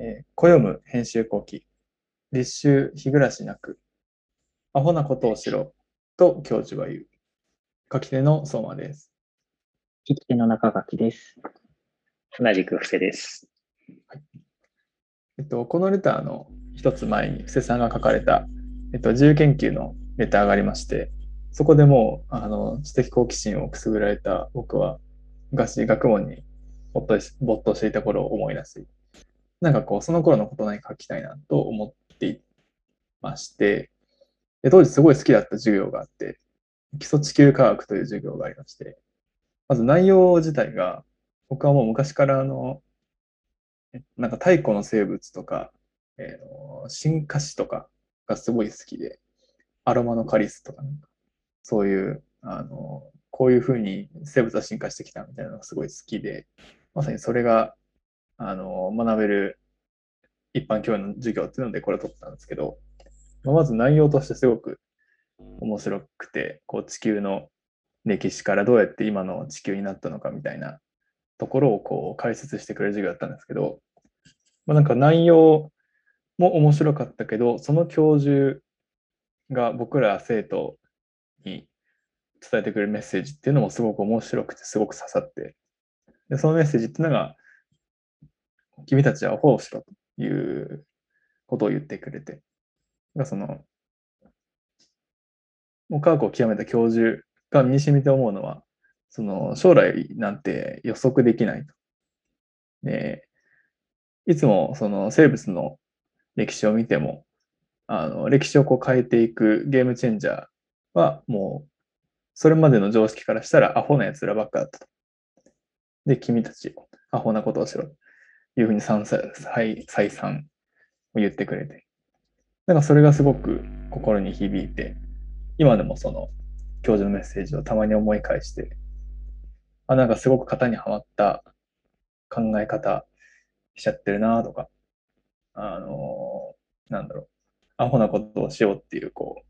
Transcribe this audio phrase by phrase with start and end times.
[0.00, 1.66] えー、暦む編集後期、
[2.30, 3.80] 立秋日暮らしなく、
[4.72, 5.72] アホなことをしろ
[6.16, 7.06] と教授は言う。
[7.92, 9.10] 書き手の相馬です。
[10.08, 11.34] 聞き手の中垣です。
[12.38, 13.48] 同じく布施です。
[14.06, 14.22] はい
[15.38, 16.46] えっと、このレターの
[16.76, 18.46] 一つ前に布施さんが書かれた、
[18.94, 21.10] えっと、自由研究のレターがありまして、
[21.50, 25.00] そこでもうあの知的好奇心をくすぐられた僕は
[25.50, 26.44] 昔学問に
[26.92, 28.86] 没頭し没頭していた頃を思い出し、
[29.60, 32.40] なんかこうその頃のこと何か書きたいなと思ってい
[33.20, 33.90] まして、
[34.62, 36.38] で当時すごい好きだった授業があって、
[36.98, 38.98] 基礎地球科学という授業がありまして、
[39.68, 41.04] まず内容自体が、
[41.48, 42.82] 僕はもう昔からあの、
[44.16, 45.72] なんか太古の生物とか、
[46.18, 47.88] えー、進化史とか
[48.26, 49.20] がすごい好きで、
[49.84, 50.82] アロマのカリスとか、
[51.62, 56.46] そういう、あの、こういうふうに生物は進化してきたみたいなのがすごい好きで、
[56.94, 57.74] まさにそれが、
[58.38, 59.58] あの、学べる
[60.54, 62.78] 一般教養の授業っていうのでこれを取ったんですけど、
[63.44, 64.80] まず内容としてすごく
[65.60, 67.48] 面白くて、こう地球の
[68.04, 70.78] 歴史からどうやって今の地球になったのかみたいな
[71.36, 73.80] ところをこう解説してくれる授業だったんですけど、
[74.66, 75.70] まあ、なんか内容
[76.38, 78.60] も面白かったけど、その教授
[79.50, 80.76] が僕ら生徒
[81.44, 81.66] に
[82.40, 85.56] 伝えてくれるメッセージっていうのもすごく面白くて、すごく刺さって、
[86.28, 87.34] でそのメッセージっていうのが、
[88.86, 89.82] 君たちはフォローしろ
[90.16, 90.84] という
[91.46, 92.40] ことを言ってくれて、
[93.24, 93.64] その、
[95.88, 98.62] もう科学を極めた教授が身に染みて思うのは、
[99.10, 101.74] その将来なんて予測できないと。
[102.82, 103.26] で、
[104.26, 105.78] いつもその生物の
[106.36, 107.24] 歴史を見ても、
[107.86, 110.46] あの歴史をこう変えていくゲームチェンジャー
[110.92, 111.68] はもう
[112.34, 114.86] それまでの常識からしたらアホな奴らばっかだったと。
[116.04, 116.74] で、君たち
[117.10, 117.90] アホなことをしろ
[118.58, 119.04] いうふうに再
[119.86, 120.46] 再三
[121.14, 121.86] 言ってくれて。
[122.66, 124.96] だかそれがすごく心に響いて、
[125.58, 126.28] 今でもその
[126.82, 128.76] 教授のメッセージをたまに思い返して、
[129.86, 131.42] あ、なんかすごく型にはまった
[132.28, 133.06] 考え方
[133.74, 134.68] しちゃってるなとか、
[135.54, 137.28] あのー、なんだろう、
[137.78, 139.44] アホなことをしようっていう、こう、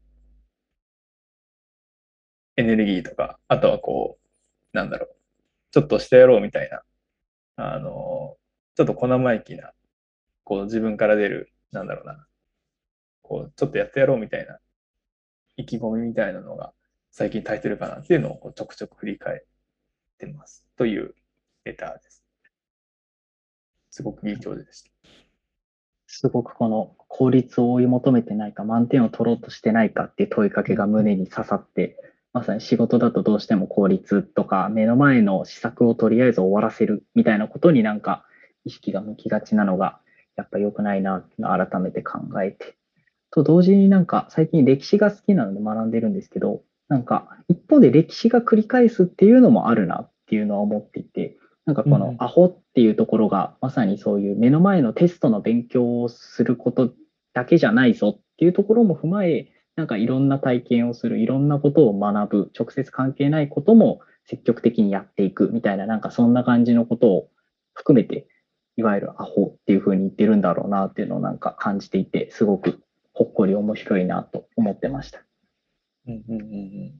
[2.57, 5.17] エネルギーとか、あとはこう、なんだろう、
[5.73, 6.83] ちょっとしてやろうみたいな、
[7.57, 8.18] あのー、
[8.79, 9.73] ちょっと小生意気な、
[10.45, 12.25] こう自分から出る、なんだろうな、
[13.23, 14.61] こう、ちょっとやってやろうみたいな、
[15.57, 16.73] 意気込みみたいなのが、
[17.11, 19.45] 最近耐えてるかなっていうのをこうちょくちょく振り返っ
[20.19, 21.17] てますという
[21.65, 22.23] レターです。
[23.91, 24.91] すごくいい教授でした。
[26.07, 31.97] すごくこの効率を追い求めてないか、満点を取ろうとしてないかっていう問いかけが胸に刺さって、
[32.33, 38.25] まさに仕事だとどうしても効率とか、目の前の施策をとりあえず終わらせるみたいなことになんか
[38.69, 39.99] 意識が向きがちなのが、
[40.37, 42.77] やっぱ良くないなって改めて考えて。
[43.31, 51.37] と同時になんか最近歴史が好きなので学んでるんですけど、なんか一方で歴史が繰り返すっていうのもあるなっていうのは思っていて、
[51.67, 56.95] なんかこのアホっていうところがまさにそういう目の前のテストの勉強をすること
[57.35, 67.29] だけじゃないぞっていうところも踏まえ、なんかいろんな体験をする、いろんなことを学ぶ、直接関係ないことも積極的にやっていくみたいな、なんかそんな感じのことを
[67.75, 68.27] 含めて、
[68.79, 72.81] いわゆるアホっていうふうに言ってるんだろうなっていうのをなんか感じていて、すごく
[73.13, 75.25] ほっこり面白いなと思ってました。
[76.07, 76.95] うんうんうん。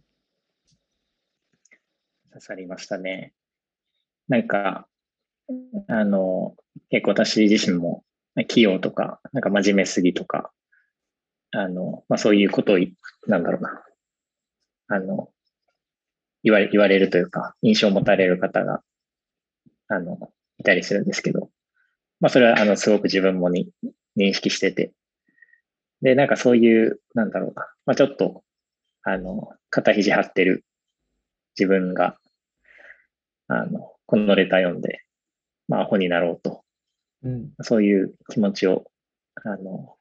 [2.33, 3.33] 刺さりましたね。
[4.27, 4.89] なんか、
[5.87, 6.57] あの、
[6.91, 8.03] 結構私自身も、
[8.49, 10.51] 器用とか、なんか真面目すぎとか、
[11.53, 12.79] あの、まあそういうことを、
[13.29, 13.85] なんだろうな、
[14.89, 15.31] あの、
[16.43, 18.83] 言われ、言われるというか、印象を持たれる方が、
[19.87, 21.51] あの、いたりするんですけど、
[22.21, 23.71] まあそれは、あの、すごく自分もに
[24.17, 24.93] 認識してて、
[26.03, 28.43] で、なんかそういう、なんだろうな、まあちょっと、
[29.03, 30.65] あの、肩肘張ってる
[31.59, 32.17] 自分が、
[33.49, 35.03] あの、このレター読んで、
[35.69, 36.63] まあ、アホになろうと、
[37.23, 38.85] うん、そういう気持ちを、
[39.45, 39.95] あの、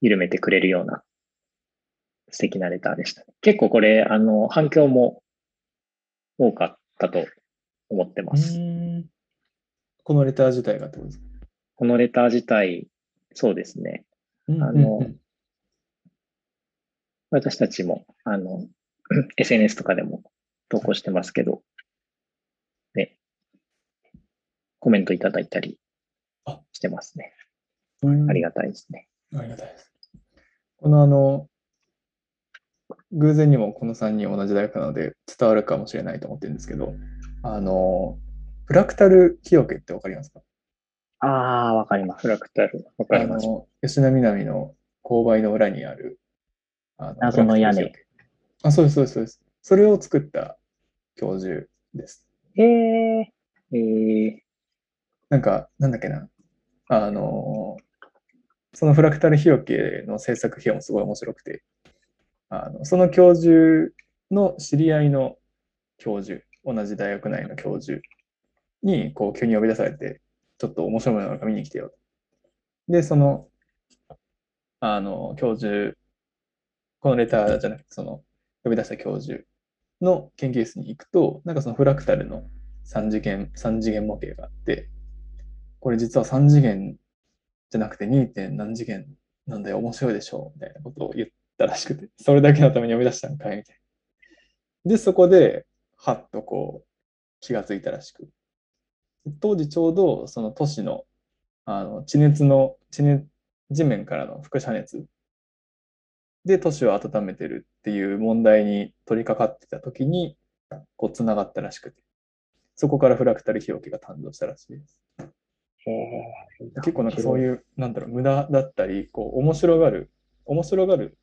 [0.00, 1.02] 緩めてくれるような
[2.30, 3.24] 素敵なレターでした。
[3.40, 5.22] 結構これ、あの、反響も
[6.38, 7.26] 多かったと
[7.88, 8.58] 思ってます。
[10.10, 11.24] このレター自体がってことですか？
[11.76, 12.88] このレター自体、
[13.32, 14.04] そうですね。
[14.60, 14.98] あの、
[17.30, 18.66] 私たちも、あの、
[19.38, 20.24] SNS とかでも
[20.68, 21.62] 投稿してますけど、
[22.96, 23.18] ね、
[24.80, 25.78] コメントいただいたり
[26.72, 27.32] してますね。
[28.28, 29.06] ありがたいですね。
[29.32, 29.92] ありがたいです。
[30.78, 31.46] このあの、
[33.12, 36.94] 偶然にもこの3人同じ大学なので伝わるかもしれないと思ってるんですけど、
[37.44, 38.18] あの、
[38.70, 40.42] フラクタル清家ってわかりますか？
[41.18, 41.26] あ
[41.70, 42.28] あ、わかりますフ。
[42.28, 42.86] ラクタル。
[42.98, 43.44] わかあります。
[43.44, 46.20] の、吉田南の勾配の裏にある、
[46.96, 48.06] あ謎の屋根フラクタル日よ
[48.62, 49.42] けあ、そうです、そうです、そうです。
[49.62, 50.56] それを作った
[51.16, 52.24] 教授です。
[52.54, 53.32] ええ
[53.72, 54.38] えー、
[55.30, 56.28] なんか、なんだっけな。
[56.90, 57.76] あの、
[58.72, 61.64] そのフラクタル日よけの制作費用もすごい面白くて、
[62.50, 63.92] あのその教授
[64.30, 65.38] の知り合いの
[65.98, 68.00] 教授、同じ大学内の教授
[68.82, 70.20] に、こう、急に呼び出されて、
[70.58, 71.92] ちょっと面白いものがあるか見に来てよ。
[72.88, 73.48] で、その、
[74.80, 75.96] あの、教授、
[77.00, 78.22] このレターじゃなくて、その、
[78.64, 79.42] 呼び出した教授
[80.00, 82.44] の研究室に行くと、なんかそのフラクタルの
[82.84, 84.88] 3次元、三次元模型があって、
[85.80, 86.96] これ実は3次元
[87.70, 88.26] じゃなくて 2.
[88.26, 89.06] 点何次元
[89.46, 93.80] なんだよ、面白いでしょみたいなことを言ったらしくて、それだけのために呼び出したんかいみたい
[94.84, 94.90] な。
[94.90, 95.66] で、そこで、
[95.96, 96.86] はっとこう、
[97.40, 98.28] 気がついたらしく。
[99.40, 101.04] 当時ちょうどその都市の
[101.64, 103.26] あの地熱の地熱
[103.70, 105.04] 地面からの輻射熱
[106.44, 110.36] で都市を温めてるっていう問題に取り掛かってた時に
[110.96, 112.02] こうつながったらしくて。
[112.80, 114.98] そこからフラクタル日よけが誕生したらしいです。
[116.76, 120.10] 結構なんかそういうなんだろう無駄だったりこう面白がる
[120.46, 121.18] 面白がる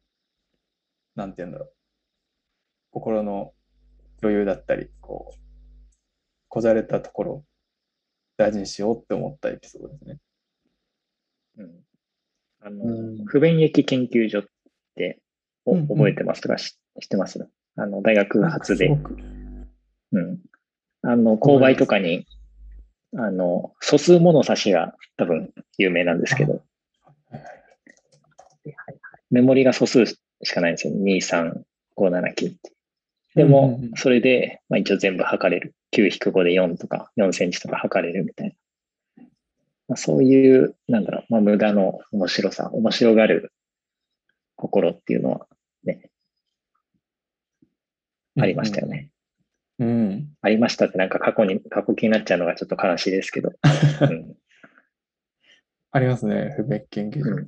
[1.16, 1.74] なんて言うんだろう。
[2.92, 3.54] 心の
[4.22, 5.38] 余裕だったりこう
[6.48, 7.44] こじゃれたところを
[8.38, 10.18] 大事にしようって思ったエピソードですね。
[11.58, 11.72] うん、
[12.62, 13.26] あの、うん。
[13.26, 14.44] 不便益研究所っ
[14.96, 15.20] て、
[15.66, 16.56] お覚えてますとか？
[16.56, 17.46] 知知ってます？
[17.76, 18.88] あの、大学発で。
[20.12, 20.40] うん。
[21.02, 22.26] あの、購買とかに、
[23.16, 26.62] あの、素数物差しが多分有名なんですけど、
[29.30, 30.18] メモリが素数し
[30.54, 30.94] かないんですよ。
[30.94, 31.64] 2、3、
[31.98, 32.72] 5、7、9って。
[33.38, 35.76] でもうん、それで、まあ、一応全部測れる。
[35.96, 38.56] 9-5で4とか4センチとか測れるみたい
[39.18, 39.24] な。
[39.90, 43.54] まあ、そういう、なんだろう、まあ、無駄の面白さ、面白がる
[44.56, 45.48] 心っていうのは
[45.84, 46.10] ね、
[48.40, 48.88] ありましたよ。
[48.88, 49.12] ね。
[49.12, 49.18] うん
[49.80, 50.30] うん。
[50.42, 53.52] ありましたってなんか過去に、過去気になっちゃうのがちょっと悲しいですけど。
[54.02, 54.36] うん
[55.90, 57.32] ありますね、不便益研究所。
[57.32, 57.48] うん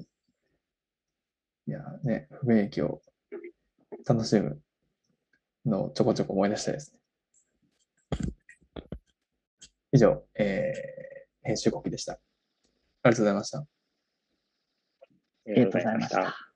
[1.67, 2.99] いや、ね、不便益を
[4.07, 4.59] 楽しむ
[5.65, 6.99] のちょこちょこ思い出したいですね。
[9.91, 10.99] 以上、えー
[11.49, 12.13] 編集後期でした。
[12.13, 13.59] ありがとうございました。
[13.59, 13.63] あ
[15.47, 16.48] りがとうございました。